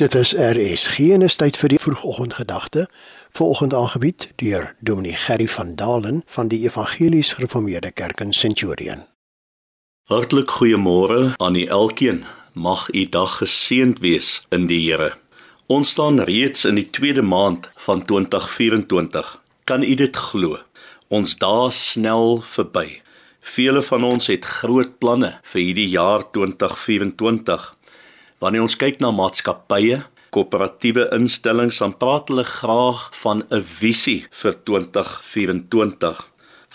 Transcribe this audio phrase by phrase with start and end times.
[0.00, 2.86] Dit is RSG en is tyd vir die vroegoggendgedagte.
[3.36, 9.02] Vanoggend aangebied deur Dominee Gerry van Dalen van die Evangelies Gereformeerde Kerk in Centurion.
[10.08, 12.24] Hartlik goeiemôre aan u elkeen.
[12.52, 15.12] Mag u dag geseënd wees in die Here.
[15.66, 19.36] Ons staan reeds in die tweede maand van 2024.
[19.64, 20.56] Kan u dit glo?
[21.08, 23.02] Ons dae snel verby.
[23.40, 27.68] Vele van ons het groot planne vir hierdie jaar 2024.
[28.40, 29.98] Wanneer ons kyk na maatskappye,
[30.32, 36.22] koöperatiewe instellings, dan praat hulle graag van 'n visie vir 2024.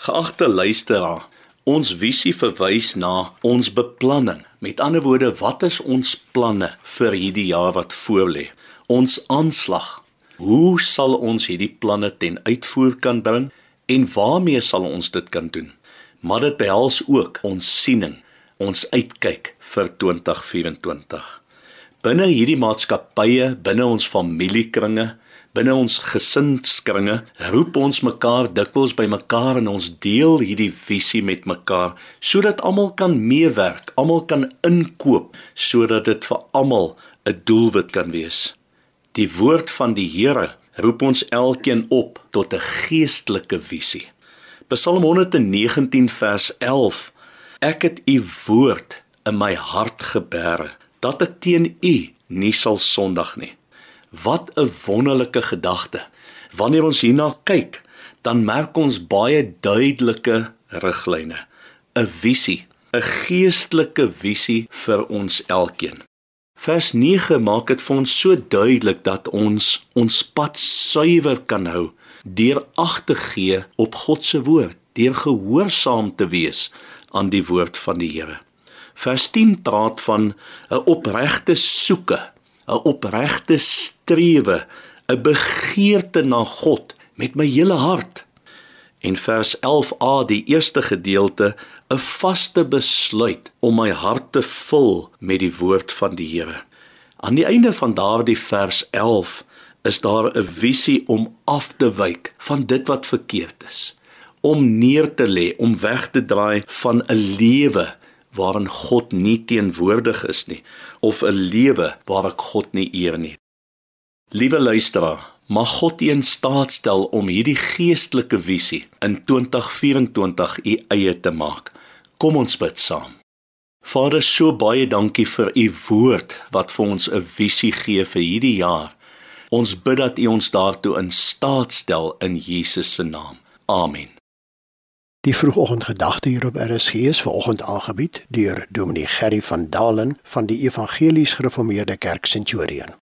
[0.06, 1.26] Geagte luisteraar,
[1.64, 4.44] ons visie verwys na ons beplanning.
[4.60, 8.46] Met ander woorde, wat is ons planne vir hierdie jaar wat voorlê?
[8.86, 10.04] Ons aanslag.
[10.38, 13.50] Hoe sal ons hierdie planne ten uitvoer kan bring
[13.86, 15.72] en waarmee sal ons dit kan doen?
[16.20, 18.22] Maar dit behels ook ons siening,
[18.58, 21.45] ons uitkyk vir 2024
[22.06, 25.08] binne hierdie maatskappye, binne ons familiekringe,
[25.58, 27.16] binne ons gesinskringe,
[27.50, 32.92] roep ons mekaar dikwels by mekaar en ons deel hierdie visie met mekaar sodat almal
[33.00, 36.94] kan meewerk, almal kan inkoop sodat dit vir almal
[37.26, 38.54] 'n doelwit kan wees.
[39.18, 44.06] Die woord van die Here roep ons elkeen op tot 'n geestelike visie.
[44.68, 47.12] Psalm 119 vers 11
[47.60, 53.36] Ek het u woord in my hart geberg dat ek teen u nie sal sondig
[53.36, 53.52] nie.
[54.10, 56.06] Wat 'n wonderlike gedagte.
[56.56, 57.82] Wanneer ons hierna kyk,
[58.22, 61.46] dan merk ons baie duidelike riglyne,
[61.94, 66.02] 'n visie, 'n geestelike visie vir ons elkeen.
[66.56, 71.92] Vers 9 maak dit vir ons so duidelik dat ons ons pad suiwer kan hou
[72.24, 76.70] deur ag te gee op God se woord, deur gehoorsaam te wees
[77.12, 78.40] aan die woord van die Here.
[78.96, 80.34] Vers 10 praat van
[80.68, 82.20] 'n opregte soeke,
[82.66, 84.66] 'n opregte strewe,
[85.12, 88.24] 'n begeerte na God met my hele hart.
[88.98, 91.56] En vers 11a, die eerste gedeelte,
[91.88, 96.62] 'n vaste besluit om my hart te vul met die woord van die Here.
[97.16, 99.44] Aan die einde van daardie vers 11
[99.82, 103.96] is daar 'n visie om af te wyk van dit wat verkeerd is
[104.40, 107.86] om neer te lê, om weg te draai van 'n lewe
[108.36, 110.62] waarin God nie teenwoordig is nie
[111.00, 113.36] of 'n lewe waar ek God nie eer nie.
[114.30, 120.74] Liewe luisteraar, mag God u in staat stel om hierdie geestelike visie in 2024 u
[120.88, 121.72] eie te maak.
[122.18, 123.12] Kom ons bid saam.
[123.86, 128.56] Vader, so baie dankie vir u woord wat vir ons 'n visie gee vir hierdie
[128.56, 128.96] jaar.
[129.50, 133.38] Ons bid dat u ons daartoe in staat stel in Jesus se naam.
[133.66, 134.15] Amen.
[135.26, 140.58] Die vroegoggendgedagte hier op RSG is vanoggend aangebied deur Dominee Gerry van Dalen van die
[140.60, 142.94] Evangelies Gereformeerde Kerk Centurion.